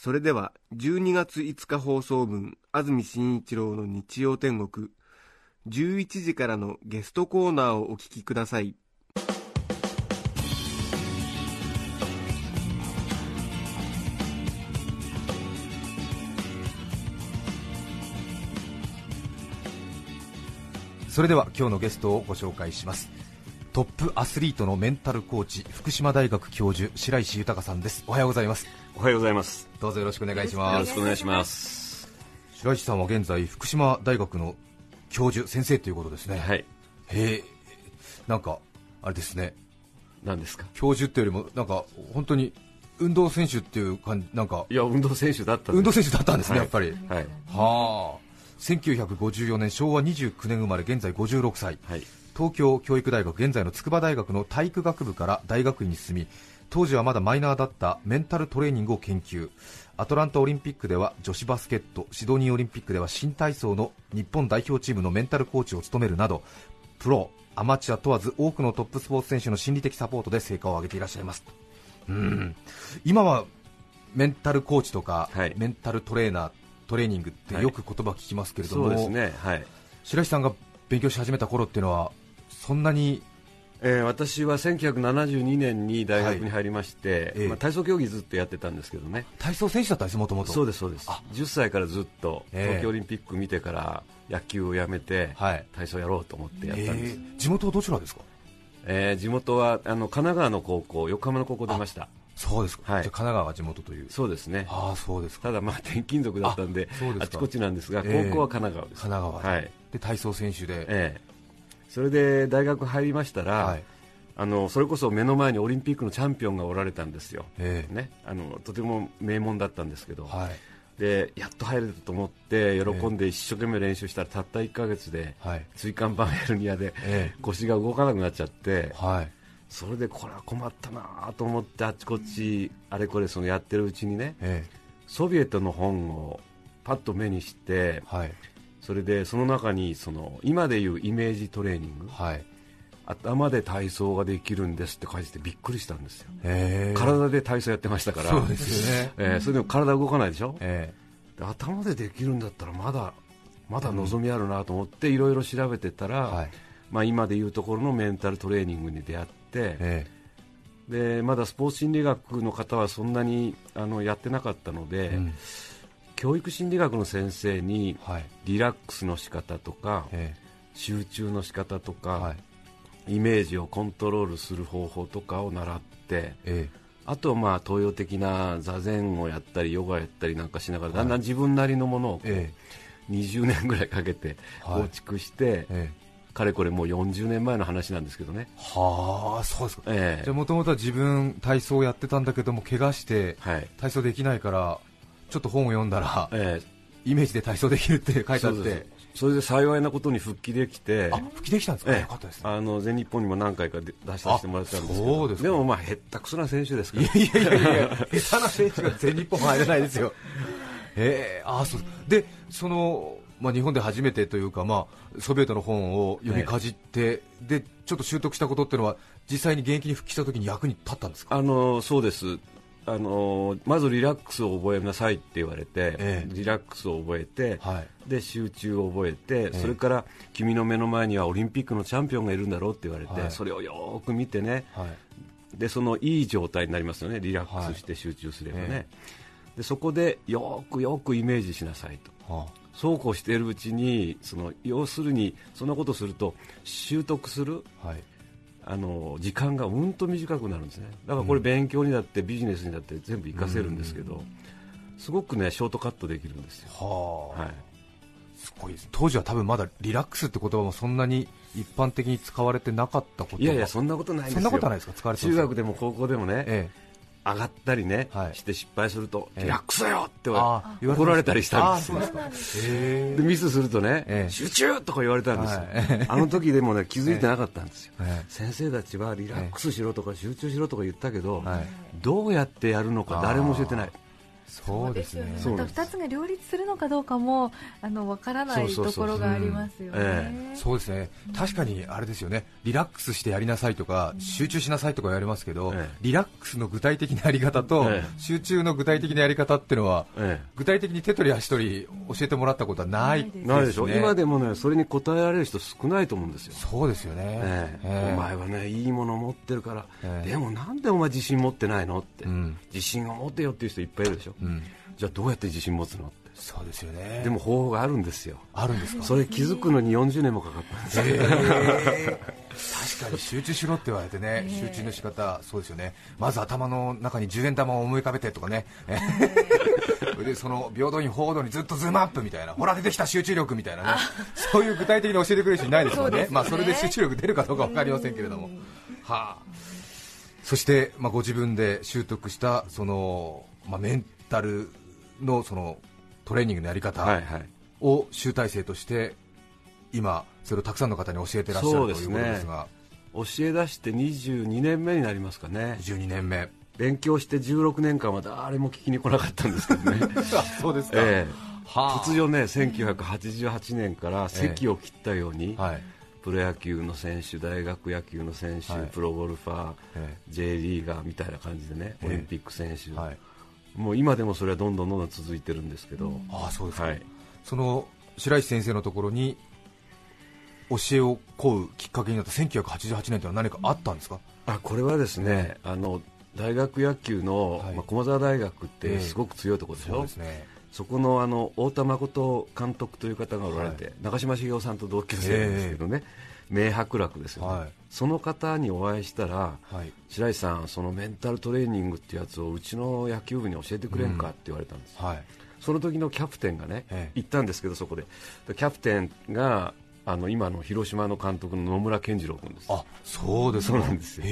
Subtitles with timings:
[0.00, 4.90] それでは12月5日放送分安住紳一郎の日曜天国。
[5.66, 8.76] 11時からのゲストコーナーをお聞きください。
[21.08, 23.10] それでは今日のゲストをご紹介します。
[23.78, 29.68] トップアスリートのメンタルコーチ福島大学教授白石豊さんですおはようございますおはようございます。
[29.80, 32.08] どうぞよろしくお願いしよますろしくお願いします。
[32.54, 34.56] 白石さんは現在福島大学の
[35.10, 36.58] 教授先生ということですねはい。
[36.58, 36.64] へ
[37.34, 37.44] え
[38.26, 38.58] なんか
[39.00, 39.54] あれですね
[40.24, 40.64] 何ですか？
[40.74, 42.52] 教授っていうよりもなんか本当に
[42.98, 47.26] 運動選手っていう感じなんかいや、運動選手だったんです運動選手だったんですね、はいやっぱりはい。
[47.56, 52.02] はあ1954年昭和29年生まれ現在56歳はい。
[52.38, 56.28] 東京教育大学現在の筑波大学の体育学部から大学院に進み
[56.70, 59.50] 当時はまだマイナーだったメンタルトレーニングを研究。
[59.96, 66.44] アトランタオリンピックでは女子バスケットシドニーオリンピックでは新体操の日本代表チームのメンタルコーチを務めるなど
[67.00, 71.42] プロアマチュア問わず多くのトップスポーツ選手の心理的サポートで成果を上げていらっしゃいます。
[72.08, 72.54] うん。
[73.04, 73.46] 今は
[74.14, 75.54] メンタルコーチとか、はい。
[75.56, 76.50] メンタルトレーナー
[76.86, 79.10] トレーニングってよく言葉聞きますけれども。
[80.04, 80.52] 白石さんが
[80.88, 82.12] 勉強し始めた頃っていうのは
[82.68, 83.22] そんなに？
[83.80, 87.48] えー私は1972年に大学に入りまして、ええ。
[87.48, 89.24] まあ、体操競技ずっとやってたんですけどね。
[89.38, 91.06] 体操選手だったんですもともとそうです、そうです。
[91.08, 91.22] あ。
[91.32, 92.66] 10歳からずっとええ。
[92.66, 95.64] 東京オリンピック見てから野球をやめて、はい。
[95.74, 97.14] 体操やろうと思ってやったんです。
[97.14, 98.20] えー地元はどちらですか？
[98.84, 102.08] えー地元はあの神奈川の高校、横浜の高校出ました。
[102.36, 103.02] そうですか、はい。
[103.02, 104.10] じゃあ神奈川が地元という。
[104.10, 104.66] そうですね。
[104.68, 105.48] ああそうですか。
[105.48, 106.88] ただまあ転勤族だったんで
[107.20, 108.28] あちこちなんですが、ええ。
[108.28, 109.02] 高校は神奈川です。
[109.02, 109.70] 神奈川はい。
[109.92, 111.20] で体操選手で、ええ、
[111.88, 113.82] それで大学入りましたら、はい。
[114.40, 120.50] あのそれこそ目の前にオリンピックのチャンピオンがおられたんですよ、えね、あのとても名門だったんですけど、えはい。
[121.00, 125.66] でやっと入れたと思って喜んで一生懸命練習したらたった1ヶ月ではい。
[125.74, 129.30] 椎間板ヘルニアでえ腰が動かなくなっちゃってえはい。
[129.68, 134.64] それでこれは困ったなと思ってあっちこっちあれこれそのやってるうちにねえ
[135.06, 136.40] ソビエトの本を
[136.84, 138.32] パッと目にしてえはい
[138.88, 142.08] それでその中にその今でいうイメージトレーニング？
[142.08, 142.44] はい。
[143.04, 148.30] 頭で体操ができるんですって書いててびっくりしたんですよ、ええ体で体操やってましたから。
[148.30, 149.12] そうですよね。
[149.18, 150.94] えーそれでも体動かないでしょ、え
[151.36, 153.12] で頭でできるんだったらまだ
[153.68, 156.50] まだ望みあるなと思っていろいろ調べてたら、えはい。
[156.90, 160.06] まあ、今でいうところのメンタルトレーニングに出会って、え
[160.88, 165.34] でまだスポーツ心理学の方はそんなにあのやってなかったので、えうん
[166.18, 168.24] 教育心理学の先生にはい。
[168.44, 170.34] リラックスの仕方とかえ
[170.74, 172.34] 集中の仕方とか、えは
[173.06, 173.14] い。
[173.14, 176.68] イメージをコントロールする方法とかを習ってえ
[177.06, 182.52] あとまあ東洋的な座禅をやったりヨガやったりなんかしながらだんだん自分なりのものをこうえ
[183.10, 184.82] 20年ぐらいかけてはい。
[184.82, 186.34] 構築して、ええ。
[186.34, 189.82] かれこれもう40年前の話なんですけどね、えはあそうですか。
[189.86, 190.24] ええ。
[190.24, 193.68] じゃあもともとは自分体操をやってたんだけども怪我してはい。
[193.78, 194.78] 体操できないから
[195.28, 196.60] ちょっと本を読んだらえ
[197.04, 198.86] イメージで体操できるって書いえてあって。
[199.14, 199.18] す。
[199.18, 201.10] それで幸いなことに復帰できて。
[201.12, 202.00] あ復帰できたんですか、ええ。
[202.02, 205.34] よかったですあの全日本にも何回かで出させてもらってたんですけど。
[205.34, 207.04] でもまあへったくそな選手ですから。
[207.04, 210.12] いやいやいやいや、下手な選手が全日本入れないですよ。
[210.96, 211.80] ええああそう。
[212.06, 218.96] でその、まあ、日本で初めてというか、まあ、ソビエトの本を読みかじって、でちょっと習得したことっていうのは
[219.30, 221.36] 実際に現役に復帰したときに役に立ったんですか？
[221.36, 222.38] あのそうです
[222.88, 226.34] あのまずリラックスを覚えなさいって言われて、ええ。
[226.34, 227.88] リラックスを覚えて、はい。
[228.08, 233.30] で集中を覚えて、えそれから君の目の前にはオリンピックのチャンピオンがいるんだろうって言われて、はい。
[233.30, 234.64] それをよーく見てね。
[234.72, 234.88] はい。
[235.56, 237.20] でそのいい状態になりますよね。
[237.20, 238.86] リラックスして集中すればね、え
[239.58, 242.34] でそこでよーくよくイメージしなさいと。
[242.34, 248.02] はそうこうしているうちにその要するにそんなことすると習得するあはい
[248.70, 250.88] あの時間がうんと短くなるんですね。
[251.06, 254.22] だからこれ勉強にだってビジネスにだって全部活かせるんですけど、
[254.98, 257.54] すごくねショートカットできるんですよ、はあ、はい、
[258.36, 258.86] すごいです。
[258.92, 264.40] 当時は多分まだリラックスって言葉もそんなに一般的に使われてなかったこといやいやそんなことないですよ。
[264.40, 264.92] そんなことはないですか？
[264.92, 266.68] 使われて中学でも高校でもね、え
[267.24, 268.34] 上がったりね、はい。
[268.34, 274.80] して失敗すると、ええリラックスだよって怒られたりしたんですでミスするとね、ええ集中！
[274.80, 276.06] とか言われたんですよ、はい。
[276.08, 278.24] あの時でもね気づいてなかったんですよ、え。
[278.28, 281.66] 先生たちはリラックスしろとか集中しろとか言ったけど、はい。
[282.00, 283.90] どうやってやるのか誰も教えてない
[284.48, 285.34] そうですね。
[285.38, 287.52] そうまた2つが両立するのかどうかも
[287.82, 290.52] あの分からないところがありますよね。
[290.54, 291.10] そうですね。
[291.36, 292.46] 確かにあれですよね。
[292.64, 295.96] リラックスしてやりなさいとか集中しなさいとか言われますけど、ええ。
[296.00, 298.20] リラックスの具体的なやり方と、ええ。
[298.20, 303.46] 集中の具体的なやり方っていうのは、え具体的に手取り足取り教えてもらったことはないですえ、ね。
[303.46, 307.86] ないでしょ、今でもねそれに答えられる人少ないと思うんですよ、そうですよね、ええ。
[307.88, 308.14] ええ。
[308.14, 310.30] お前はねいいもの持ってるから、ええ。
[310.30, 312.56] でもなんでお前自信持ってないのって、うん。
[312.72, 314.62] 自信を持てよっていう人いっぱいいるでしょ、うん、
[314.96, 316.28] じゃあどうやって自信持つのって。
[316.34, 317.22] そうですよね。
[317.24, 318.38] でも方法があるんですよ。
[318.54, 319.02] あるんですか？
[319.02, 323.00] それ気づくのに40年もかかったんですよ、えー。
[323.00, 325.94] 確かに集中しろって言われてね、集中の仕方そうですよね。
[326.18, 328.66] まず頭の中に10円玉を思い浮かべてとかね、
[330.14, 333.88] それでその平等に報道にずっとズームアップみたいな、ほら出てきた集中力みたいなね、
[334.36, 336.28] そういう具体的に教えてくれる人いないですもんね、ね。
[336.30, 338.48] まあ、それで集中力出るかどうか分かりませんけれども。
[339.02, 339.42] はあ、
[340.44, 344.68] そして、まあ、ご自分で習得したその、まあ、メンタル
[345.20, 345.78] のその
[346.24, 347.06] トレーニングのやり方、
[347.80, 349.14] を集大成として
[349.92, 352.66] 今それをたくさんの方に教えてらっしゃるということですが。
[353.14, 355.78] 教え出して22年目になりますかね。
[355.80, 356.48] 12年目。
[356.76, 359.98] 勉強して16年間は誰も聞きに来なかったんですけどね。
[360.60, 361.32] そうですええ。
[361.64, 362.04] はあ。
[362.04, 365.82] 突如ね1988年から席を切ったように、はい。
[366.22, 368.86] プロ野球の選手大学野球の選手、はい。
[368.88, 370.16] プロゴルファー、え。
[370.28, 372.06] J リーガーみたいな感じでね、ええ。
[372.06, 373.16] オリンピック選手、はい
[373.76, 377.02] もう今でもそれはどんどんどんどん続いてるんですけど、ああそうですか、はい。
[377.44, 379.36] その白石先生のところに
[380.70, 384.18] 教えを請うきっかけになった1988年というのは何かあったんですか？
[384.46, 386.02] あこれはですね、あの
[386.36, 387.74] 大学野球の、はい。
[387.74, 388.98] まあ、駒澤大学っええ。
[388.98, 390.46] てすごく強いところでしょ、そうですね。
[390.72, 393.94] そこのあの太田誠監督という方がおられて、はい。
[394.02, 396.02] 長嶋茂雄さんと同級生なんですけどね、
[396.50, 397.68] 名伯楽ですよね、はい。
[397.90, 399.92] その方にお会いしたら、はい。
[400.08, 405.24] 白石さん、そのメンタルトレーニングっていうやつをうちの野球部に教えてくれんかって言われたんです、はい。
[405.60, 407.12] その時のキャプテンがね、ええ。
[407.16, 408.04] 言ったんですけど、そこで、
[408.46, 412.66] でキャプテンがあの今の広島の監督の野村健次郎君です。
[412.70, 413.78] あそうですか。
[413.78, 414.24] そうなんですよ。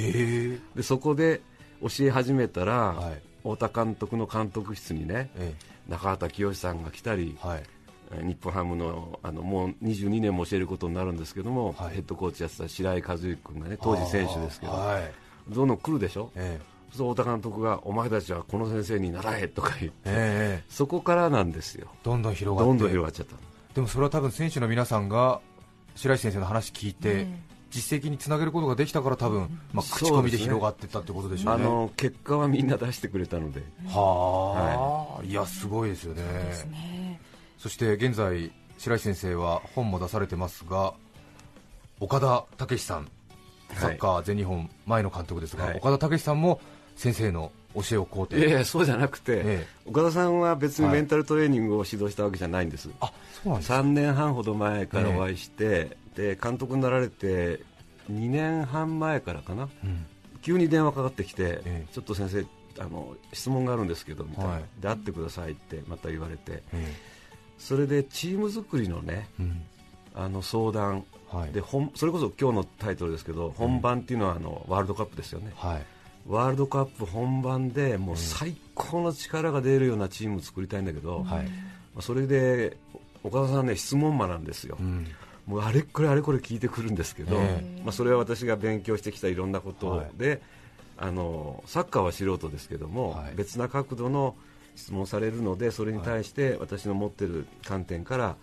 [0.75, 1.43] でそこで
[1.83, 3.23] 教え始めたら、はい。
[3.43, 5.55] 太田監督の監督室にねえ
[5.89, 7.59] 中畑清さんが来たり、えはい。
[7.59, 7.76] えー
[8.23, 11.97] 日本ハムのあのもう22年も教えることになるんですけども、はい。
[11.97, 15.13] ヘッドコーチやってた白井和之君がね当時選手ですけど、はい。
[15.49, 16.61] どんどん来るでしょ、え
[16.93, 22.69] そう太田監督がお前たちはこの先生に習えとか言って、えええそこからなんですよ、どんどん広がって。
[22.69, 23.37] どんどん広がっちゃった。
[23.75, 25.41] でもそれは多分選手の皆さんが
[25.95, 27.27] 白石先生の話聞いて、
[27.71, 31.65] 実績につなげることができたから多分、まあ、口コミで広がっていったってことでしょうね。
[31.65, 36.23] あの結果はみんな出してくれたので、はあ、い、やすごいですよね。
[36.23, 37.06] ね
[37.67, 40.95] そして現在白石先生は本も出されてますが
[41.99, 43.09] 岡田武史さん
[43.75, 45.79] サッカー全日本前の監督ですが、はい。
[45.79, 46.61] 岡田武史さんも
[46.95, 48.39] 先生の教えをこうて。
[48.39, 50.95] いやいや、そうじゃなくて、え岡田さんは別にはい。
[50.95, 57.63] メンタルトレーニングを指導したわけじゃないんです、あそうなんです3年半ほど前からお会いして、で監督になられて
[58.09, 60.07] 2年半前からかな、うん。
[60.41, 61.87] 急に電話かかってきて、ええ。
[61.93, 62.47] ちょっと先生
[62.81, 64.63] あの、質問があるんですけどみたいな、はい。
[64.81, 66.95] で会ってくださいってまた言われて、え
[67.59, 69.63] それでチーム作りのねえうん。
[70.15, 71.05] あの相談。
[71.29, 71.53] はい。
[71.53, 75.53] で本、それこそ今日のタイトルですけど、本番っていうのはあのワールドカップですよね。
[75.57, 75.85] はい。
[76.29, 81.45] ワールドカップ本番でもう最高の力が出るようなチームを作りたいんだけど、はい。
[81.45, 81.51] ま
[81.99, 82.77] あそれで
[83.23, 85.07] 岡田さんはね質問魔なんですよ、うん。
[85.47, 90.43] もうあれこれあれこれ聞いてくるんですけど、えまあ、それは私が勉強してきたいろんなことで、
[90.97, 93.35] あのサッカーは素人ですけども、はい。
[93.37, 94.35] 別な角度の
[94.77, 98.37] 質問されるのでそれに対して私の持ってる観点から、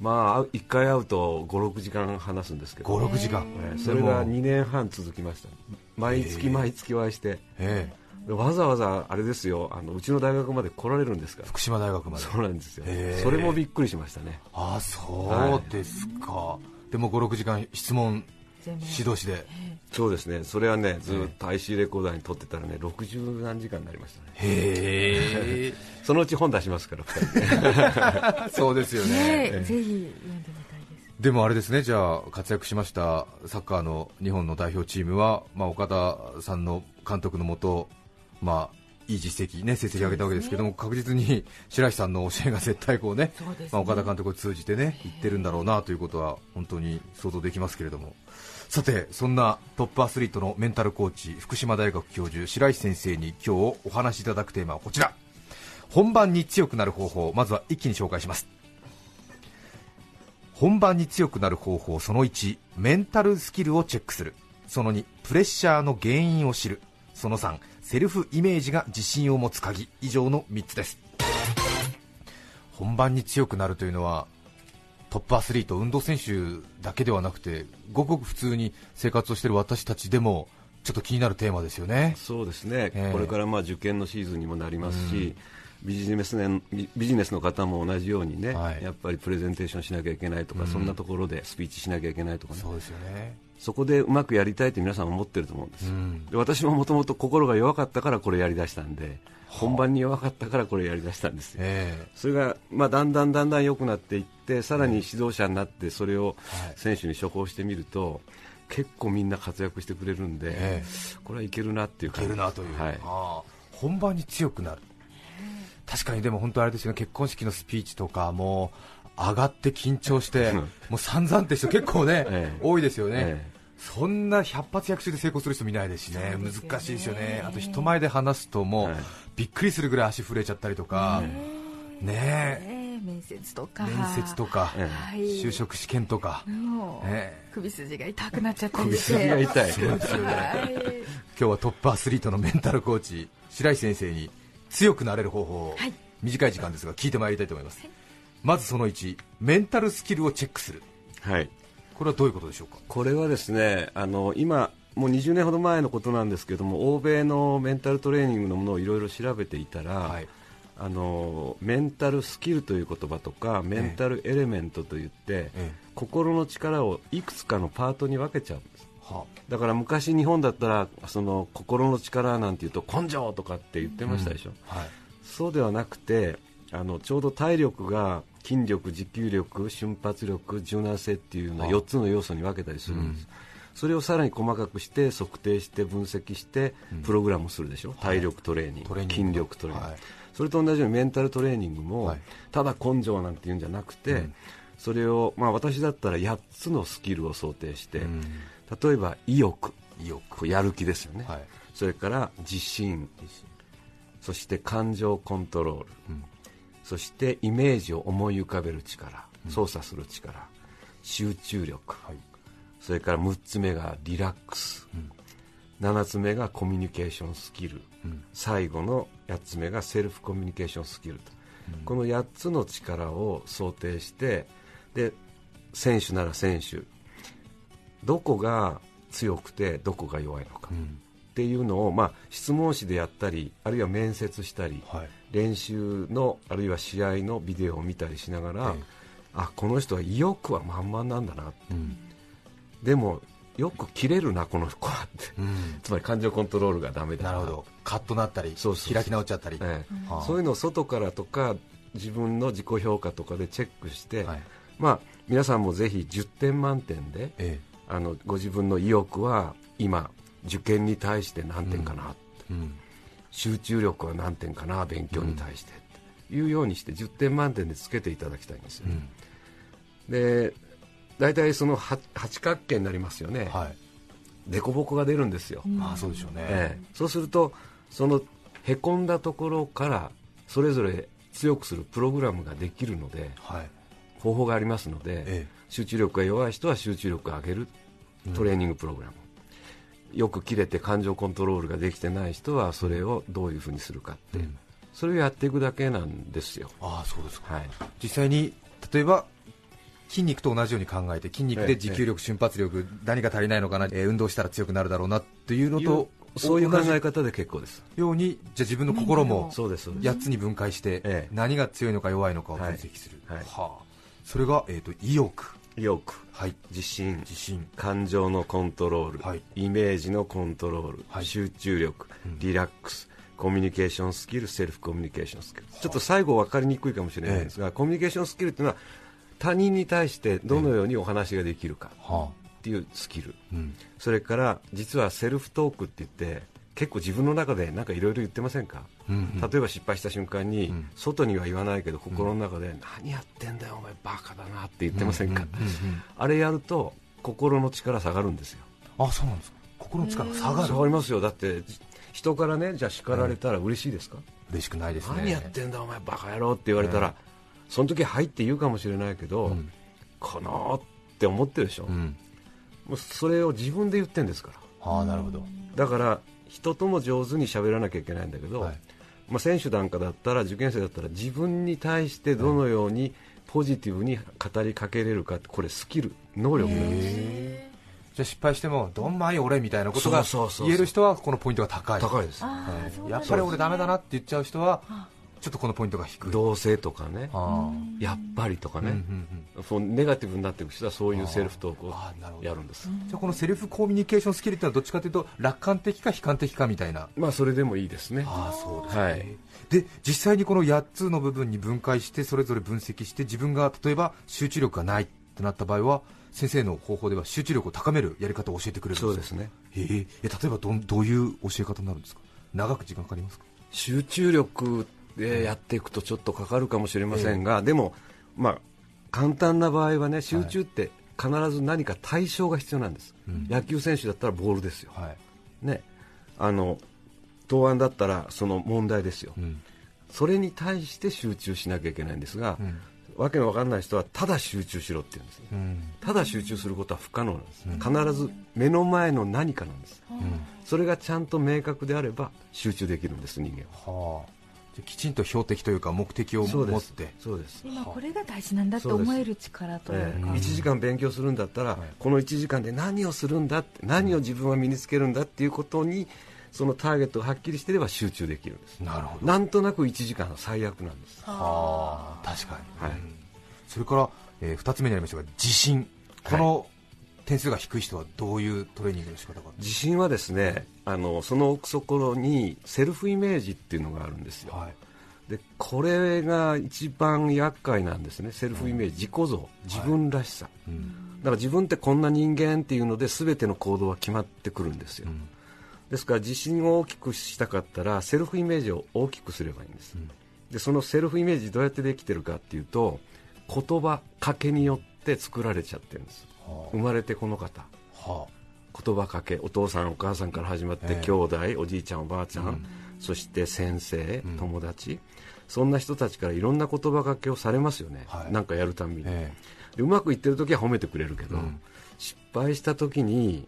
[0.00, 5.48] まあ1回会うと56時間話すんですけど、56時間、えーそれがでも2年半続きました。
[5.96, 8.02] 毎月毎月お会いして、ええ。
[8.26, 11.42] でわざわざあれですよあのうちの大学まで来られるんですか。
[11.42, 12.24] ら福島大学まで。
[12.24, 12.84] そうなんですよ。
[12.86, 14.40] へーそれもびっくりしましたね。
[14.52, 16.58] あそうですか、
[16.90, 18.24] でも56時間質問
[18.66, 19.46] 指導士で
[19.92, 20.42] そうですね。
[20.44, 24.32] それはねずっと IC レコーダーに撮ってたらね60何時間になりましたね。
[24.36, 25.74] へえ。
[26.02, 28.50] そのうち本出しますから2人で。
[28.56, 29.10] そうですよね。
[29.10, 29.64] ねえ。
[29.64, 31.22] ぜひ読んでみたいです。
[31.22, 37.88] でもあれですねじゃあ活躍しましたサッカーの日本の代表チームは、まあ、岡田さんの監督のもと、
[38.40, 38.81] まあ、
[39.12, 43.32] いい実績、ね、成績上げたわけですけども、確実に白石さんの教えが絶対こうね、ね。
[43.70, 48.14] まあ、岡田監督を通じてね言ってるんだろうなということは本当に想像できますけれども、
[48.68, 55.12] さて、そんなトップアスリートのメンタルコーチ、福島大学教授、白石先生に今日お話しいただくテーマはこちら、
[55.90, 58.48] 本番に強くなる方法、まずは一気に紹介します。
[60.54, 64.34] 本番に強くなる方法その1メンタルスキルをチェックする。
[64.68, 66.80] その2プレッシャーの原因を知る。
[67.14, 67.58] その3
[67.92, 69.86] セルフイメージが自信を持つ鍵。
[70.00, 70.98] 以上の3つです。
[72.72, 74.26] 本番に強くなるというのは
[75.10, 76.32] トップアスリート運動選手
[76.80, 80.48] だけではなくてごくごく普通に生活をしている私たちでも
[80.84, 82.14] ちょっと気になるテーマですよね。
[82.16, 83.12] そうですね、ええ。
[83.12, 85.34] これからまあ受験のシーズンにもなりますし、
[85.82, 88.82] ビジネスねビビジネスの方も同じようにね、はい。
[88.82, 96.26] やっぱりプレゼンテーションしなきゃいけないとか、そんなところでスピーチしなきゃいけないとかね、そうですよねそこでうまくやりたいって皆さん思ってると思うんです、うん。
[96.26, 101.60] で私ももともと心が弱かったからこれやりだしたんで、本番に弱かったからこれやりだしたんですよ。
[101.62, 106.74] えそれが、まあ、だんだんだんだん良くなっていってさらに指導者になってそれをはい。
[106.74, 108.20] 選手に処方してみると
[108.68, 110.84] 結構みんな活躍してくれるんで、え
[111.22, 112.30] これはいけるなっていうい感じ。
[112.30, 112.98] けるなという、はい、
[113.70, 114.82] 本番に強くなる。
[115.86, 116.96] 確かにでも本当あれですよね。
[116.96, 120.56] 結婚式のスピーチとかもう上がって緊張してうん。
[120.58, 122.60] もう散々って人結構ね、 ええ。
[122.60, 123.51] 多いですよね、え
[123.90, 126.36] そんな100発100中で成功する人見ないですしね。
[126.36, 126.36] ね。
[126.38, 127.42] 難しいですよね。
[127.44, 128.96] あと人前で話すともう、はい。
[129.34, 131.22] びっくりするぐらい足震えちゃったりとか、
[132.00, 133.84] ね面接とか。
[133.84, 135.42] 面接とか、えはい。
[135.42, 139.72] 就職試験とか、もうね首筋が痛くなっちゃったり首筋が痛い。
[139.72, 140.24] そうですよね。
[140.26, 140.32] は
[140.68, 141.02] い
[141.38, 144.30] 今日はトップアスリートのメンタルコーチ白石先生に
[144.70, 145.92] 強くなれる方法を、はい。
[146.22, 147.80] 短い時間ですが聞いてまいりたいと思います、
[148.44, 150.82] まずその1メンタルスキルをチェックする。
[151.20, 151.50] はい、
[152.02, 152.78] これはどういうことでしょうか？
[152.88, 160.26] これはですねあの今もう20年ほど前のことなんですけども欧米のメンタルトレーニングのものをいろいろ調べていたら、はい。
[160.78, 165.72] あのメンタルスキルという言葉とかメンタルエレメントといって、ええ。
[165.94, 168.88] 心の力をいくつかのパートに分けちゃうんです。
[169.02, 174.88] はだから昔日本だったらその心の力なんていうと根性とかって言ってましたでしょ、あはい。
[175.22, 176.36] そうではなくて
[176.72, 181.72] あのちょうど体力が筋力、持久力、瞬発力、柔軟性っていうようなはあ。
[181.72, 183.28] 4つの要素に分けたりするんです、
[183.74, 189.14] それをさらに細かくして測定して分析してプログラムするでしょ、体力トレーニング、トレーニング。
[189.14, 190.00] 筋力トレーニング、はい。
[190.34, 192.20] それと同じようにメンタルトレーニングも、はい。
[192.50, 194.34] ただ根性なんていうんじゃなくて、うん。
[194.78, 198.22] それを、まあ、私だったら8つのスキルを想定して、うん。
[198.82, 199.72] 例えば意欲。
[200.00, 200.48] 意欲。
[200.48, 201.44] やる気ですよね、はい。
[201.74, 203.08] それから自信。
[204.20, 206.24] そして感情コントロール、うん
[206.82, 210.34] そしてイメージを思い浮かべる力、操作する力
[211.02, 212.16] 集中力、はい。
[212.80, 214.88] それから6つ目がリラックス、
[215.80, 218.24] 7つ目がコミュニケーションスキル、うん。
[218.32, 221.32] 最後の8つ目がセルフコミュニケーションスキルと、
[221.84, 224.46] この8つの力を想定して
[224.94, 225.12] で
[225.72, 226.82] 選手なら選手。
[228.04, 228.80] どこが
[229.12, 230.98] 強くてどこが弱いのか、うん。
[231.30, 238.82] っていうのを、まあ、質問紙でやったりあるいは面接したり、はい練習のあるいは試合のビデオを見たりしながら、ええ。
[239.34, 241.96] あこの人は意欲は満々なんだなうん。
[242.82, 243.22] でも
[243.56, 245.32] よく切れるなこの子はって。
[245.38, 245.80] うん。
[245.82, 247.64] つまり感情コントロールがダメだなるほど。
[247.82, 250.10] カッとなったりそう開き直っちゃったり、ええ。
[250.10, 250.22] はあ。
[250.22, 251.56] そういうのを外からとか
[251.94, 254.42] 自分の自己評価とかでチェックして、はい。
[254.78, 260.10] まあ、皆さんもぜひ10点満点でえあのご自分の意欲は今
[260.46, 262.14] 受験に対して何点かな、
[262.50, 262.74] えうん
[263.32, 265.82] 集中力は何点かな勉強に対して、って。
[266.34, 269.08] いうようにして10点満点でつけていただきたいんですよ、うん。
[270.08, 270.54] で
[271.18, 273.76] 大体そのは八角形になりますよね、はい。
[274.50, 276.84] 凸凹が出るんですよ、まあそうでしょうね、ええ。
[276.94, 277.52] そうすると
[277.90, 278.22] その
[278.62, 280.10] へこんだところから
[280.48, 283.70] それぞれ強くするプログラムができるのではい。
[284.20, 285.46] 方法がありますので、ええ。
[285.68, 287.68] 集中力が弱い人は集中力を上げる
[288.34, 289.14] トレーニングプログラム、
[290.14, 294.58] よく切れて感情コントロールができてない人はそれをどういうふうにするかって、うん。
[294.92, 297.54] それをやっていくだけなんですよ、ああそうですか。
[297.54, 297.70] はい、
[298.02, 298.52] 実際に
[298.92, 299.24] 例えば
[300.08, 307.82] 筋肉と同じように考えて筋肉ええで持久力、瞬発力何が足りないのかな、えー運動したら強くなるだろうなっていうのとそういう考え方で結構です。
[307.96, 310.08] ようにじゃあ自分の心もそうですそうです。
[310.08, 311.28] 8つに分解して、ええ。
[311.32, 313.36] 何が強いのか弱いのかを分析する、はい。
[313.38, 313.46] はい。
[313.46, 313.84] はあ、
[314.24, 317.18] それが、えー、と意欲、意欲はい、自信。
[317.20, 319.42] 自信、感情のコントロール、はい。
[319.54, 321.24] イメージのコントロール、はい。
[321.24, 322.38] 集中力、うん。
[322.38, 323.08] リラックス。
[323.36, 325.66] コミュニケーションスキルセルフコミュニケーションスキル。
[325.66, 328.76] ちょっと最後分かりにくいかもしれないんですが、コミュニケーションスキルっていうのは
[329.38, 333.74] 他人に対してどのようにお話ができるかはっていうスキル、あうん。
[333.98, 336.42] それから実はセルフトークって言って
[336.74, 339.50] 結構自分の中でなんかいろいろ言ってませんか、うんうん。
[339.50, 340.90] 例えば失敗した瞬間に、うん。
[340.94, 345.60] 外には言わないけど心の中で、何やってんだよお前バカだなって言ってませんか、うん。
[345.60, 348.60] うんうんあれやると心の力下がるんですよ。
[348.98, 349.56] あそうなんですか。
[349.78, 350.68] 心の力が下がる。
[350.68, 351.20] 下がりますよ。
[351.20, 351.62] だって
[352.12, 354.16] 人からねじゃあ叱られたら嬉しいですか、
[354.50, 357.14] 嬉しくないですね何やってんだお前バカ野郎って言われたら、
[357.68, 359.70] その時はいって言うかもしれないけど、うん
[360.20, 360.80] この
[361.14, 362.16] って思ってるでしょ、うん。
[362.86, 364.58] もうそれを自分で言ってるんですから。
[364.82, 365.44] ああなるほど。
[365.74, 366.20] だから
[366.52, 368.78] 人とも上手に喋らなきゃいけないんだけど、はい。
[369.30, 373.14] まあ、選手なんかだったら受験生だったら自分に対してどのように
[373.46, 377.70] ポジティブに語りかけれるかこれスキル能力なんですへ
[378.14, 380.22] じゃあ失敗してもどんまい俺みたいなことが
[380.58, 382.00] 言える人はこのポイントが高い。
[382.00, 382.44] 高いです。
[382.44, 382.68] は
[383.08, 383.10] い。
[383.10, 384.82] やっぱり俺ダメだなって言っちゃう人は
[385.42, 386.30] ちょっとこのポイントが低い。
[386.30, 387.28] 同性とかね。
[387.34, 389.64] あやっぱりとかね、あうんうんうん。
[389.64, 391.94] そうネガティブになっていく人はそういうセルフトークを
[392.40, 392.88] やるんです。
[393.08, 397.08] じゃあこのセルフコミュニケーションスキルってのはどっちかというと楽観的か悲観的かみたいな。
[397.16, 398.24] まあそれでもいいですね。
[398.26, 399.36] ああそうですね、はい。
[399.70, 409.50] で実際にこの8つの部分に分解してそれぞれ分析して自分が例えば集中力がないってなった場合は先生の方法では集中力を高めるやり方を教えてくれるそうですね。
[409.72, 410.06] へえ。
[410.22, 412.20] え例えばどんどういう教え方になるんですか？
[412.54, 413.44] 長く時間かかりますか？
[413.70, 417.94] 集中力でやっていくとちょっとかかるかもしれませんが、でも、
[418.36, 418.58] まあ、
[419.10, 420.90] 簡単な場合はね集中って
[421.20, 423.46] 必ず何か対象が必要なんです、うん。
[423.48, 425.14] 野球選手だったらボールですよ、は
[425.62, 425.82] い、ね、
[426.38, 426.78] あの
[427.46, 429.60] 答案だったらその問題ですよ、うん。
[430.10, 432.80] それに対して集中しなきゃいけないんですが、うん。
[433.16, 435.40] わけのわかんない人はただ集中しろって言うんです。
[435.40, 435.82] ねうん。
[436.00, 437.78] ただ集中することは不可能なんです、うん。
[437.78, 440.02] 必ず目の前の何かなんです。
[440.10, 440.18] うん。
[440.64, 444.16] それがちゃんと明確であれば集中できるんです人間は。
[444.16, 444.41] はあ
[444.80, 447.12] きちんと標的というか目的を持って。
[447.20, 447.62] そうです。
[447.64, 451.78] 今これが大事なんだって思える力というえか、1時間勉強するんだったら、はい。
[451.98, 456.08] この1時間で何をするんだって何を自分は身につけるんだっていうことに
[456.52, 458.80] そのターゲットがはっきりしていれば集中できるんです。
[458.80, 459.26] なるほど。
[459.26, 461.22] なんとなく1時間は最悪なんです。
[461.24, 462.98] はあ確かに、はい。
[462.98, 463.14] うん。
[463.68, 464.10] それから、
[464.40, 465.86] え2つ目になりましたが自信
[466.24, 466.66] この
[467.32, 474.74] 点数が低い人はどういうトレーニングの仕方か自信はですねあのその奥底にセルフイメージっていうのがあるんですよ、はい。
[475.30, 478.32] でこれが一番厄介なんですね。
[478.32, 479.48] セルフイメージ、自己像。
[479.64, 481.20] 自分らしさ、うん。
[481.20, 485.26] だから自分ってこんな人間っていうので全ての行動は決まってくるんですよ、うん。
[485.90, 490.10] ですから自信を大きくしたかったらセルフイメージを大きくすればいいんです、ん。
[490.50, 493.00] でそのセルフイメージどうやってできてるかっていうと
[493.48, 496.26] 言葉かけによって作られちゃってるんです。
[496.26, 496.31] は
[496.72, 497.62] 生まれてこの方。
[498.06, 498.10] あ。
[498.10, 498.26] は
[498.84, 501.04] 言葉かけお父さんお母さんから始まって、ええ。
[501.04, 502.66] 兄弟おじいちゃんおばあちゃん、うん。
[502.98, 504.36] そして先生、うん。
[504.38, 504.98] 友達。
[505.46, 508.32] そんな人たちからいろんな言葉かけをされますよね、はい。
[508.32, 509.32] なんかやるたんびに、え
[509.76, 511.60] でうまくいってる時は褒めてくれるけど、うん。
[511.98, 513.46] 失敗した時に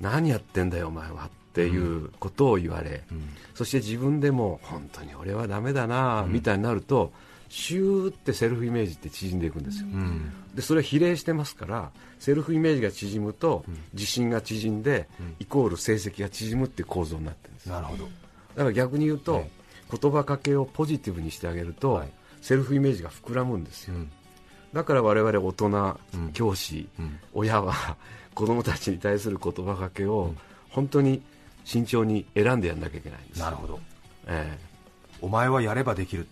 [0.00, 3.28] 何やってんだよお前はっていうことを言われ、えうん。
[3.54, 7.12] そして自分でも本当に俺はダメだなみたいになると、
[7.48, 10.32] シューってセルフイメージって縮んでいくんですよ、うん。
[10.54, 15.36] でそれは比例してますからセルフイメージが縮むと、自信が縮んで、うん。
[15.38, 18.04] イコール成績が縮むっていう構造になってるんですだなるほど。
[18.56, 19.50] から逆に言うと、え
[19.90, 22.10] 言葉かけをポジティブにしてあげると、はい。
[22.42, 24.10] セルフイメージが膨らむんですよ、うん。
[24.72, 26.32] だから我々大人、うん。
[26.32, 27.18] 教師、うん。
[27.32, 27.96] 親は
[28.34, 30.34] 子供たちに対する言葉かけを
[30.68, 31.22] 本当に
[31.64, 33.80] 慎重に選んでやんなきゃいけないんですなるほど。
[34.26, 34.58] え
[35.20, 36.28] お前はやればできる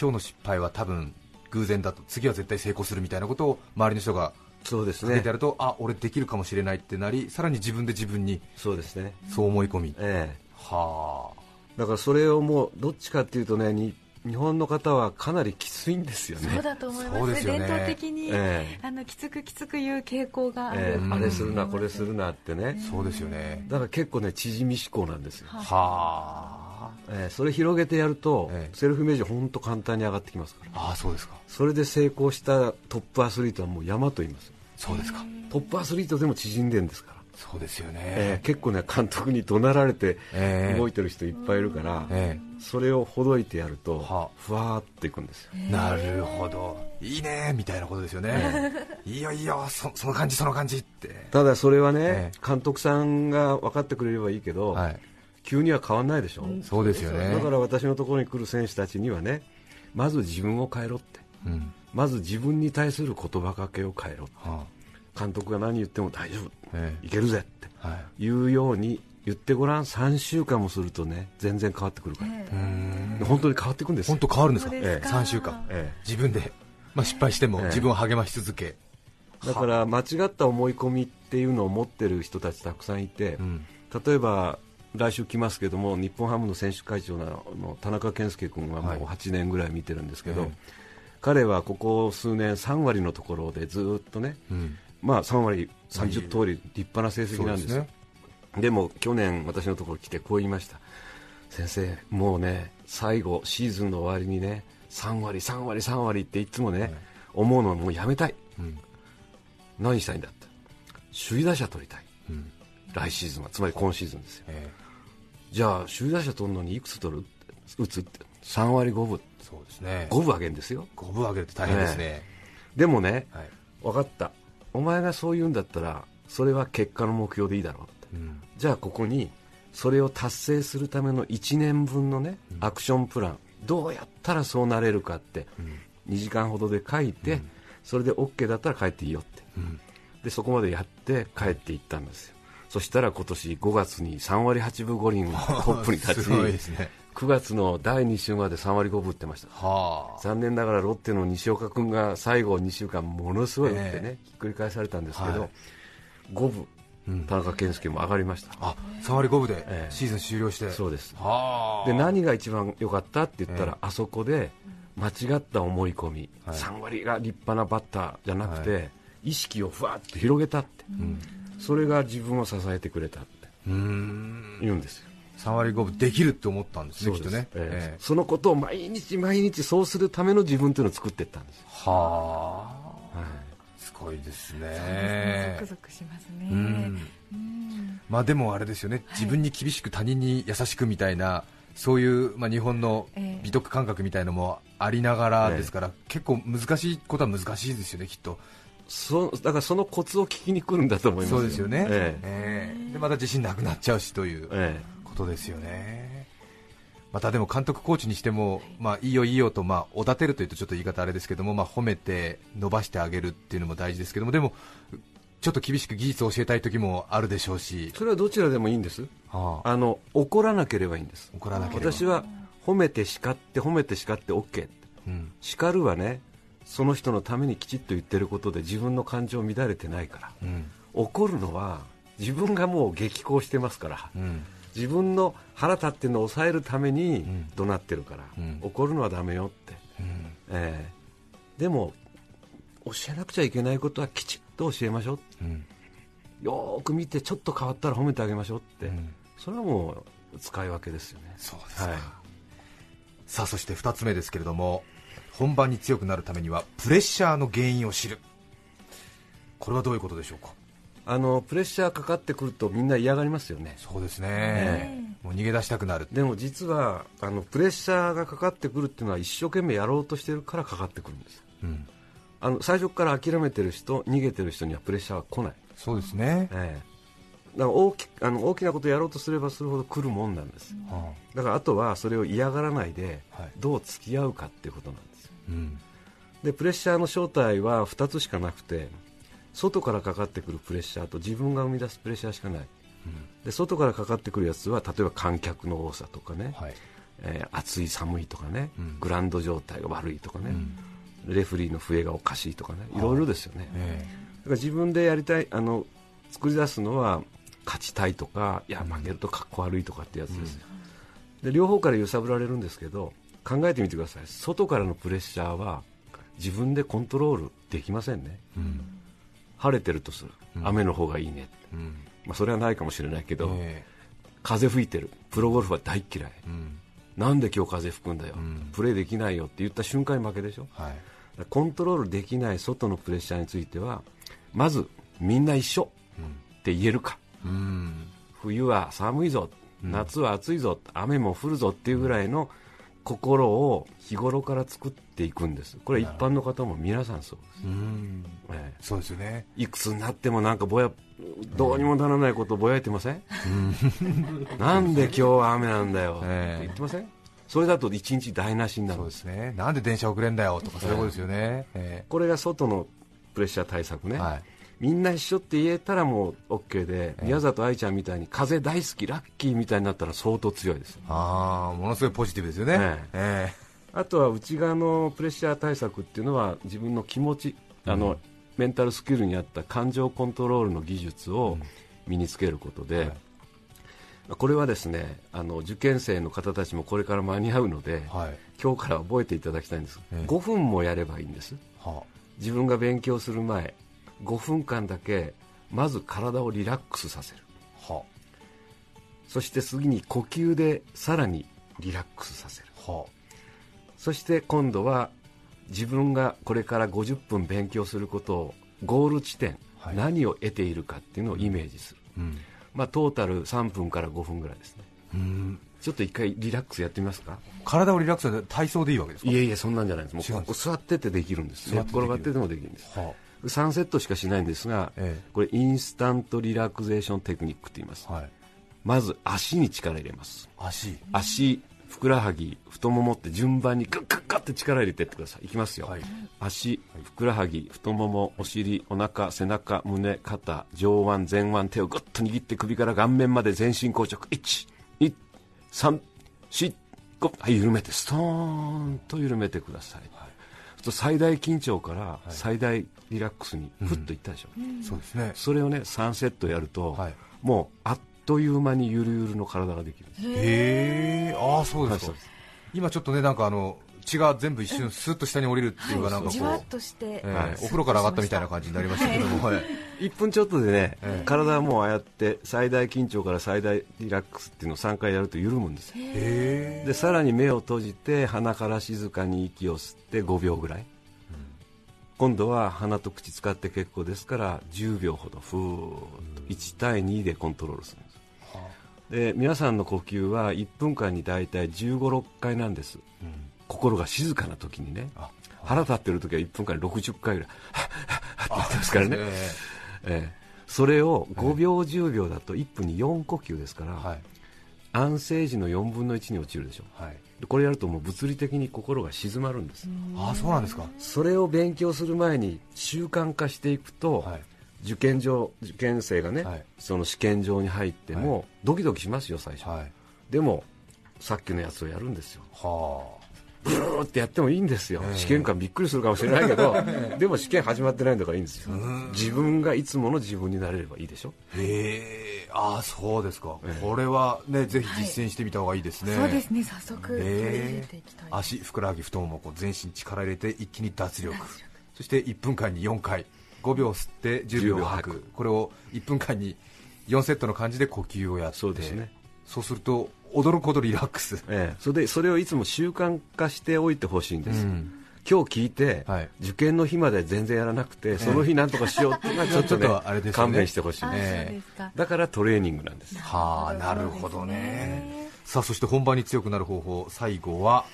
[0.00, 1.12] 今日の失敗は多分
[1.50, 5.20] 偶然だと次は絶対成功するみたいなことを周りの人がえそうですね。
[5.20, 9.14] てやると、あ俺できるかもしれないってなりさらに自分で自分にそうですね。
[9.30, 11.30] そう思い込み、えは
[11.76, 13.94] えだからそれをもうどっちかっていうとねに
[14.26, 16.50] 日本の方はかなりきついんですよね。
[16.52, 17.18] そうだと思います。
[17.18, 17.58] そうですよね。
[17.60, 18.78] 伝統的に、ええ。
[18.82, 20.94] あのきつくきつく言う傾向がある、ええ。
[20.96, 22.76] うんあれするなこれするなってね。
[22.78, 23.64] あそうですよね。
[23.68, 26.67] だから結構ね縮み思考なんですよ、は
[27.10, 28.76] ええそれ広げてやると、ええ。
[28.76, 30.80] セルフイメージ本当簡単に上がってきますから。
[30.80, 31.34] ああそうですか。
[31.46, 35.24] それで成功したトップアスリートはもう山と言いますそうですか。
[35.50, 37.18] トップアスリートでも縮んでるんですから。
[37.38, 40.76] そうですよね、えー結構ね監督に怒鳴られてええ。
[40.76, 46.84] 動いてる人いっぱいいるから、えそれをほどいてやるとはふわーっていくんですよ、えなるほど。
[47.00, 48.72] いいねみたいなことですよね、
[49.04, 51.28] いいよいいよそその感じその感じって。
[51.30, 52.32] ただそれはね、え。
[52.44, 55.00] 監督さんが分かってくれればいいけど、はい
[55.48, 57.32] 急には変わんないでしょ、そうですよね。
[57.32, 59.40] だから私のところに来る選手たちにはね
[59.94, 61.20] まず自分を変えろって。
[61.46, 61.72] うん。
[61.94, 64.66] まず自分に対する言葉かけを変えろは
[65.18, 67.66] 監督が何言っても大丈夫、えいけるぜって。
[67.66, 67.70] い。
[68.18, 69.84] 言うように言ってごらん。
[69.84, 73.24] 3週間もするとね全然変わってくるから、えうーん。
[73.24, 74.18] 本当に変わっていくんですよ。
[74.20, 74.72] 本当変わるんですか？
[74.72, 75.18] ですか。
[75.18, 75.66] 3週間。
[75.70, 76.52] え自分で、
[76.94, 77.66] まあ、失敗してもええ。
[77.68, 78.76] 自分を励まし続け、
[79.44, 83.66] えだから間違った思い込みっていうのを持ってる人たちたくさんいて、うん。
[84.04, 84.58] 例えば
[84.98, 87.24] 来週来ますけども日本ハムの選手会長の
[87.60, 90.52] の田中健介君はもう8年ぐらい見てるんですけど、ええ。
[91.20, 94.76] 彼はここ数年3割のところでずっとね、うん。
[95.00, 97.86] まあ、3割30通り立派な成績なんですよ、
[98.58, 100.80] でも去年、私のところ来てこう言いました。
[101.50, 106.92] 先生、もうね最後、シーズンの終わりにね3割、3割、3割っていつもね、
[107.32, 108.78] 思うのはもうやめたい、うん。
[109.78, 110.46] 何したいんだって。
[111.28, 112.52] 首位打者取りたい、うん。
[112.92, 114.44] 来シーズンはつまり今シーズンですよ。
[114.48, 114.70] え
[115.50, 117.24] じゃあ首位打者取るのにいくつ取る？
[117.78, 118.20] 打つって。
[118.42, 119.20] 3割5分。
[119.20, 120.08] えそうですね。
[120.10, 120.86] 5分あげるんですよ。
[120.94, 122.22] 五分上げるって大変ですね、
[122.76, 123.50] でもねはい。
[123.82, 124.32] 分かった。
[124.72, 128.16] お前がそう言うんだったらそれは結果の目標でいいだろうって。
[128.16, 128.42] うん。
[128.56, 129.30] じゃあここに
[129.72, 135.46] それを達成するための1年分のね、アクションプランどうやったらそうなれるかって、
[136.08, 137.40] 2時間ほどで書いて、
[137.84, 139.42] それで OK だったら帰っていいよって。
[139.56, 139.80] うん。
[140.22, 142.36] でそこまでやって帰っていったんですよ
[142.68, 146.90] そしたら今年5月に3割8分5厘 トップに立ちね。
[147.14, 149.48] 9月の第2週まで3割5分打ってました。
[149.48, 150.20] はあ。
[150.20, 155.50] 残念ながらロッテの西岡君が最後2週間ものすごい打ってね、えひっくり返されたんですけど、はい。
[156.32, 156.66] 5分、
[157.08, 157.24] うん。
[157.24, 158.52] 田中健介も上がりました。
[158.60, 159.92] あ3割5分でええ。
[159.92, 161.16] シーズン終了して、そうです。
[161.16, 161.88] はあ。
[161.88, 164.52] で何が一番良かったって言ったら、えあそこで
[164.94, 166.56] 間違った思い込み、はい。
[166.56, 168.80] 3割が立派なバッターじゃなくて、は
[169.24, 170.84] 意識をふわっと広げたって、
[171.58, 174.58] それが自分を支えてくれたってうーん。
[174.60, 175.08] 言うんですよ。
[175.38, 177.92] 3割5分できるって思ったんですねきっとね、ええ。
[177.92, 177.96] ええ。
[178.00, 181.60] そのことを毎日毎日そうするための自分というのを作っていったんです。
[181.60, 182.70] よ、は
[183.14, 183.18] あ。
[183.18, 183.26] はい。
[183.78, 184.88] すごいですそうですね。
[184.88, 186.48] ねゾクゾクしますね。
[186.50, 186.58] うん。
[187.32, 188.00] うん。
[188.08, 191.44] まあでもあれですよね、自分に厳しく他人に優しくみたいな
[191.78, 193.40] そういう、まあ、日本のええ。
[193.44, 198.38] 美徳感覚みたいのもありながらええですから、結構難しいことは難しいですよねきっと
[198.88, 202.74] そだからそのコツを聞きに来るんだと思いますそうですよね、ええ。
[202.88, 204.48] えでまた自信なくなっちゃうしという。
[204.50, 204.98] ええ。
[205.04, 206.26] ことですよね。
[207.12, 214.52] またでも監督コーチにしても、まあ、いいよいいよと、まあ、おだてるというとちょっと言い方あれですけども、まあ、褒めて伸ばしてあげるっていうのも大事ですけどもでも
[215.40, 217.92] ちょっと厳しく技術を教えたい時もあるでしょうし。
[217.94, 219.06] え、それはどちらでもいいんです。
[219.28, 221.32] はあ、あの怒らなければいいんです。
[221.34, 221.92] 怒らなければ。
[221.92, 222.24] 私は
[222.66, 224.68] 褒めて叱って褒めて叱って OK
[225.06, 225.32] うん。
[225.40, 226.20] 叱るはね
[226.68, 230.32] その人のためにきちっと言ってることで自分の感情乱れてないから。
[230.42, 230.70] うん。
[230.92, 231.80] 怒るのは
[232.18, 234.10] 自分がもう激高してますから。
[234.14, 234.44] うん。
[234.76, 237.50] 自分の腹立ってるのを抑えるためにん。
[237.56, 238.58] 怒鳴ってるから、うん。
[238.60, 240.06] 怒るのはダメよって、うん。
[240.50, 240.92] ええ。
[241.56, 241.94] でも
[242.84, 245.64] 教えなくちゃいけないことはきちっと教えましょううん。
[246.42, 249.08] よーく見てちょっと変わったら褒めてあげましょうって、うん。
[249.38, 250.04] それはも
[250.34, 251.34] う使い分けですよね。
[251.38, 251.98] そうですか、はい
[253.26, 254.82] さあそして2つ目ですけれども
[255.38, 258.18] 本番に強くなるためにはプレッシャーの原因を知る。
[259.58, 260.52] これはどういうことでしょうか？
[261.06, 263.74] あのプレッシャーかかってくるとみんな嫌がりますよね。
[263.78, 265.00] そうですね、え。
[265.22, 266.06] もう逃げ出したくなる。
[266.12, 271.42] でも実はあのプレッシャーがかかってくるっていうのは一生懸命やろうとしてるからかかってくるんです。
[271.62, 271.88] うん。
[272.40, 276.80] あの最初から諦めてる人逃げてる人にはプレッシャーは来ない、そうですね、え
[277.56, 277.58] え。
[277.58, 280.76] だから大きあの大きなことをやろうとすればするほど来るもんなんです。
[280.88, 283.52] はだからあとはそれを嫌がらないではい。
[283.58, 285.07] どう付き合うかっていうことなんです
[285.48, 285.78] うん。
[286.42, 288.88] でプレッシャーの正体は2つしかなくて
[289.52, 292.66] 外からかかってくるプレッシャーと自分が生み出すプレッシャーしかない。
[293.44, 296.74] で外からかかってくるやつは例えば観客の多さとかね、はい。
[297.22, 299.00] えー暑い寒いとかね、うん。
[299.00, 300.76] グラウンド状態が悪いとかね、ん。
[301.26, 302.80] レフェリーの笛がおかしいとかね。
[302.94, 303.00] い。
[303.00, 304.06] ろいろですよね、え
[304.38, 305.86] だから自分でやりたいあの
[306.30, 307.22] 作り出すのは
[307.64, 310.66] 勝ちたいとかいや負けるとかっこ悪いとかってやつですよ、
[311.42, 313.12] で両方から揺さぶられるんですけど
[313.48, 314.26] 考えてみてください。
[314.26, 315.82] 外からのプレッシャーは
[316.36, 318.38] 自分でコントロールできませんね。
[318.56, 318.80] えうん。
[319.56, 320.30] 晴れてるとする。
[320.62, 321.96] 雨の方がいいね、うん。
[322.26, 323.82] まあ、それはないかもしれないけど、え
[324.42, 325.10] 風吹いてる。
[325.30, 326.32] プロゴルフは大嫌い。
[326.36, 326.78] えうん。
[327.16, 328.68] なんで今日風吹くんだよ、ん。
[328.72, 330.68] プレーできないよって言った瞬間に負けでしょ。
[330.72, 331.44] はい。
[331.48, 334.02] コントロールできない外のプレッシャーについては
[334.52, 334.88] まず
[335.20, 335.88] みんな一緒
[336.58, 337.18] って言えるか。
[337.44, 338.08] うん。
[338.42, 339.48] 冬は寒いぞ。
[339.82, 342.50] 夏は暑いぞ、雨も降るぞっていうぐらいの
[343.08, 345.78] 心を日頃から作っていくんです。
[345.84, 348.24] これ一般の方も皆さんそうです、うん。
[348.52, 349.46] えそうですよね。
[349.58, 350.90] えいくつになってもなんかぼや
[351.56, 353.22] どうにもならないことをぼやいてません、
[354.58, 356.18] なんで今日は雨なんだよ。
[356.18, 356.64] ってええ。
[356.64, 357.08] 言ってません？
[357.48, 359.54] それだと一日台無しになるそうですね。
[359.56, 362.86] なんで電車遅れんだよとかそういうことですよね、えこれが外の
[363.32, 364.42] プレッシャー対策ね、えはい
[364.80, 370.98] みんな一緒って言えたらもう OK で、宮里藍ちゃんみたいに風大好きラッキーみたいになったら相当強いです。
[371.08, 373.52] ああものすごいポジティブですよね、ええ。
[373.92, 378.18] あとは内側のプレッシャー対策っていうのは自分の気持ちあの、
[378.56, 381.58] メンタルスキルにあった感情コントロールの技術を
[382.06, 383.12] 身につけることで、
[384.28, 388.38] これはですねあの受験生の方たちもこれから間に合うので、はい。
[388.60, 390.26] 今日から覚えていただきたいんです、ええ。
[390.26, 391.54] 5分もやればいいんです。
[391.78, 392.02] は
[392.38, 393.74] 自分が勉強する前
[394.24, 395.34] 5分間だけ
[395.70, 397.42] まず体をリラックスさせる。
[397.88, 398.02] あは。
[399.28, 401.46] そして次に呼吸でさらに
[401.80, 402.68] リラックスさせる。
[402.86, 403.04] あは。
[403.96, 405.10] そして今度は
[405.68, 408.54] 自分がこれから50分勉強することを
[408.84, 409.96] ゴール地点、はい。
[409.96, 412.38] 何を得ているかっていうのをイメージする、うん。
[412.74, 414.84] まあ、トータル3分から5分ぐらいですね。
[415.14, 415.58] うん。
[415.80, 417.38] ちょっと一回リラックスやってみますか？
[417.64, 419.30] 体をリラックスで体操でいいわけですか？
[419.30, 420.32] いえいえそんなんじゃないです。
[420.32, 421.72] もうここ座っててできるんです。
[421.72, 422.98] 寝っ転がっててもできるんです。
[422.98, 423.12] は
[423.44, 425.30] 3セットしかしないんですが、ええ。
[425.32, 428.30] これインスタントリラクゼーションテクニックって言います、あはい。
[428.84, 430.48] まず足に力入れます。
[430.58, 430.98] 足。
[431.12, 435.46] 足ふくらはぎ太ももって順番にガッガッガッって力入れてってください。
[435.46, 436.02] いきますよ、はい。
[436.38, 444.20] 足ふくらはぎ太ももお尻お腹背中胸肩上腕前腕手をグッと握って首から顔面まで全身硬直。
[445.70, 448.18] 12345はい緩めてストー
[448.94, 450.02] ンと緩めてください、
[450.90, 454.48] 最大緊張から最大リラックスにふっといったでしょ、
[454.82, 455.32] そうですね。
[455.34, 457.14] それをね3セットやると、はい。
[457.42, 462.06] もうあっという間にゆるゆるの体ができるんですへえああそうですか。
[462.06, 462.30] はいそうです。
[462.74, 469.62] 今ちょっとねなんかあの血が全部一瞬スーッと下に降りるっていうかなんかこじわっうとして、ええはいお風呂から上がったみたいな感じになりましたけども、はい。
[470.00, 471.22] 1分ちょっとでね、ええ。
[471.24, 480.86] 体はもうああやって最大緊張から最大リラックスっていうのを3回やると緩むんですでさらに目を閉じて鼻から静かに息を吸って5秒ぐらい、
[482.16, 486.00] 今度は鼻と口使って結構ですから10秒ほどふーっ
[486.36, 488.18] と1対2でコントロールするんです。
[489.10, 492.98] で皆さんの呼吸は1分間に大体1 5 6回なんです、
[493.68, 495.30] 心が静かな時にねあ
[495.62, 497.88] 腹立ってる時は1分間に60回ぐらいはっ
[498.48, 499.52] はっはっってますからね、え
[500.04, 500.30] え。
[500.32, 500.32] え
[500.66, 504.18] それを5秒10秒だと1分に4呼吸ですから、えはい。
[504.92, 506.84] 安静時の4分の1に落ちるでしょ。
[506.94, 507.16] はい。
[507.40, 510.84] でこれやるともう物理的に心が静まるんです、ああそうなんですか。
[510.98, 514.42] それを勉強する前に習慣化していくと、はい。
[514.84, 516.64] 受験場受験生がね、はい。
[516.78, 519.92] その試験場に入っても、はドキドキしますよ最初、はい。
[520.30, 520.64] でも
[521.20, 522.42] さっきのやつをやるんですよ。
[522.54, 523.17] は
[523.64, 525.16] ブーってやってもいいんですよ、ええ。
[525.16, 526.76] 試験官びっくりするかもしれないけど
[527.18, 528.74] でも試験始まってないんだからいいんですよ。
[529.12, 531.34] 自分がいつもの自分になれればいいでしょ。
[531.54, 532.48] あへえ。
[532.52, 533.80] ああそうですか、ええ。
[533.82, 541.36] これはねぜひ実践してみた方がいいですね、そうですね早速取り入れえていきたいえ足ふくらはぎ太ももこう全身力入れて一気に脱力。
[541.94, 543.26] そして1分間に4回。
[543.62, 545.10] 5秒吸って10秒吐く。
[545.10, 546.56] 10秒吐これを1分間に
[547.08, 548.58] 4セットの感じで呼吸をやって。
[548.58, 549.12] そうですね。
[549.44, 551.42] そうすると驚くほどリラックス。
[551.48, 554.92] ええ、それでそれをいつも習慣化しておいてほしいんです、うん。
[555.28, 556.28] 今日聞いて、はい。
[556.40, 560.32] 受験の日まで全然やらなくて、その日なんとかしようっていうのはちょっと, ねちょっとあれですよね。
[560.32, 561.82] 勘弁してほしいええ。
[561.94, 563.18] だからトレーニングなんです。
[563.18, 565.28] はあなるほどね。
[565.44, 567.84] さあそして本番に強くなる方法最後は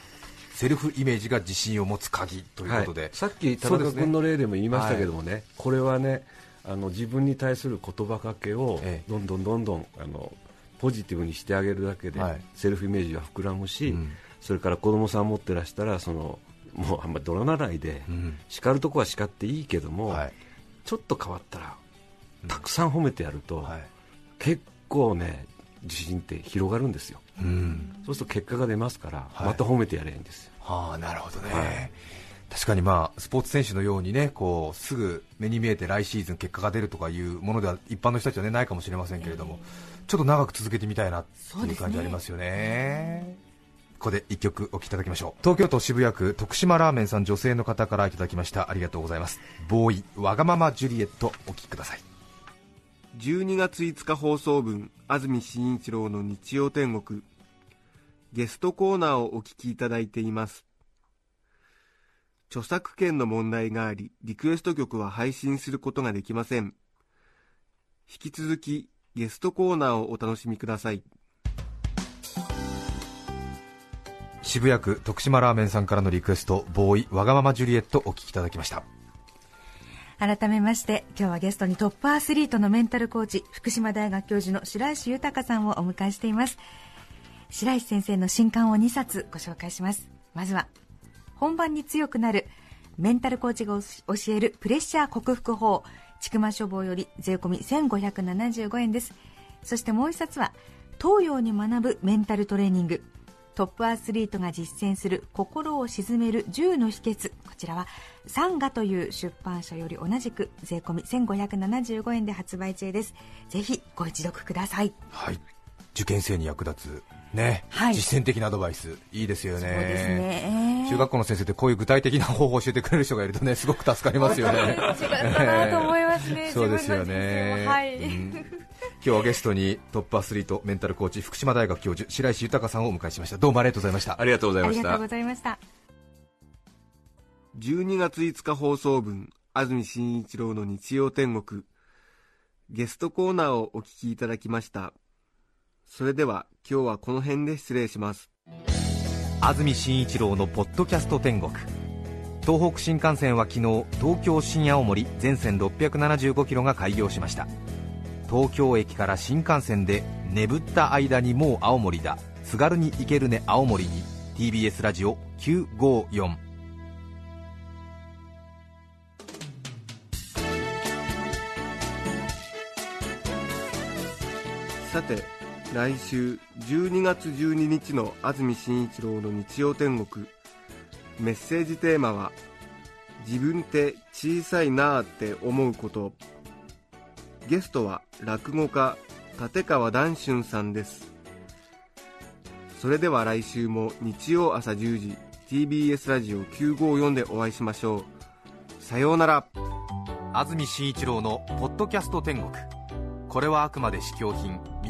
[0.54, 3.10] セルフイメージが自信を持つ鍵ということで、はい。
[3.12, 6.24] さっき田中君の例でも言いましたけどもねこれはね
[6.64, 9.10] あの自分に対する言葉かけをええ。
[9.10, 10.32] どんどんどんどんあの
[10.78, 12.40] ポジティブにしてあげるだけで、はい。
[12.54, 14.12] セルフイメージが膨らむし、うん。
[14.40, 16.38] それから子供さん持ってらしたらその
[16.74, 18.38] もうあんまり怒らないで、うん。
[18.48, 20.32] 叱るとこは叱っていいけども、はい。
[20.84, 21.74] ちょっと変わったら
[22.46, 23.82] たくさん褒めてやると、はい。
[24.38, 25.46] 結構ね
[25.82, 27.20] 自信って広がるんですよ。
[27.40, 27.94] うん。
[28.04, 29.46] そうすると結果が出ますから、はい。
[29.46, 30.52] また褒めてやればいいんですよ。
[30.60, 31.90] はあなるほどね、はい。
[32.50, 39.58] 確かにまあスポーツ選手のようにねこうすぐ目に見えて来シーズン結果が出るとかいうものでは一般の人たちは、ね、ないかもしれませんけれども、
[40.06, 43.36] ちょっと長く続けてみたいなっていう感じありますよね。
[43.98, 45.40] ここで一曲お聴きいただきましょう。
[45.42, 48.70] 東京都渋谷区徳島ラーメンさん女性の方からいただきました。
[48.70, 49.40] ありがとうございます。
[49.68, 52.00] ボーイわがままジュリエットお聴きください。
[53.18, 57.22] 12月5日放送分安住紳一郎の日曜天国。
[58.32, 60.66] ゲストコーナーをお聞きいただいています。
[62.50, 66.74] 著作権の問題がありリクエスト曲は配信することができません。
[68.06, 71.02] 引き続きゲストコーナーをお楽しみください。
[74.42, 78.82] 渋谷区徳島ラーメンさんからのリクエストボーイわがままジュリエットお聴きいただきました。
[80.18, 86.58] 改めまして今日はゲストにトップアスリートのメンタルコーチ福島大学教授の白石豊さんをお迎えしています。
[87.50, 90.08] 白石先生の新刊を2冊ご紹介します。
[90.34, 90.66] まずは
[91.36, 92.48] 本番に強くなる
[92.98, 95.84] メンタルコーチが教えるプレッシャー克服法
[96.24, 99.12] ちく書房より税込み1575円です。
[99.62, 100.52] そしてもう一冊は
[101.00, 103.02] 東洋に学ぶメンタルトレーニング。
[103.54, 107.30] トップアスリートが実践する心を鎮める10の秘訣。
[107.46, 107.86] こちらは
[108.26, 113.14] サンガという出版社より同じく税込み1575円で発売中です。
[113.48, 114.92] ぜひご一読ください。
[115.10, 115.38] はい。
[115.92, 117.02] 受験生に役立つ
[117.34, 118.96] ね、はい、実践的なアドバイス。
[119.12, 124.60] いいですよね、ね中学校の先生ってこういう具体的な方法を教えてくれる人がいるとね すごく助かりますよね。
[124.60, 124.76] 違っ
[125.08, 126.50] たなと思いますね。
[126.54, 127.64] そうですよね。
[127.66, 127.96] はい。
[127.96, 128.44] うん、今
[129.00, 133.38] 日はゲストにトップアスリートメンタルコーチ福島大学教授白石豊さんをお迎えしました。
[133.38, 134.20] どうもありがとうございました。
[134.20, 134.80] ありがとうございました。
[134.80, 135.58] ありがとうございました。
[137.58, 141.62] 12月5日放送分安住紳一郎の日曜天国
[142.70, 144.92] ゲストコーナーをお聞きいただきました。
[145.86, 148.30] それでは今日はこの辺で失礼します
[149.40, 151.52] 安住紳一郎の「ポッドキャスト天国」
[152.42, 157.46] 東北新幹線は昨日東京新青森全線675キロが開業しました。
[158.28, 162.18] 東京駅から新幹線で眠った間にもう青森だ。
[162.44, 164.14] 津軽に行けるね青森に。
[164.36, 166.36] TBS ラジオ954
[174.92, 175.43] さて
[175.74, 180.24] 来週12月12日の安住紳一郎の日曜天国。
[181.18, 182.30] メッセージテーマは
[183.26, 186.12] 「自分って小さいなあって思うこと」
[187.50, 188.96] ゲストは落語家
[189.40, 191.12] 立川談春さんです。
[192.78, 195.18] それでは来週も日曜朝10時
[195.50, 198.04] TBS ラジオ954でお会いしましょう。
[198.78, 199.48] さようなら。
[200.32, 202.52] 安住紳一郎の「ポッドキャスト天国」
[203.28, 204.73] これはあくまで試供品。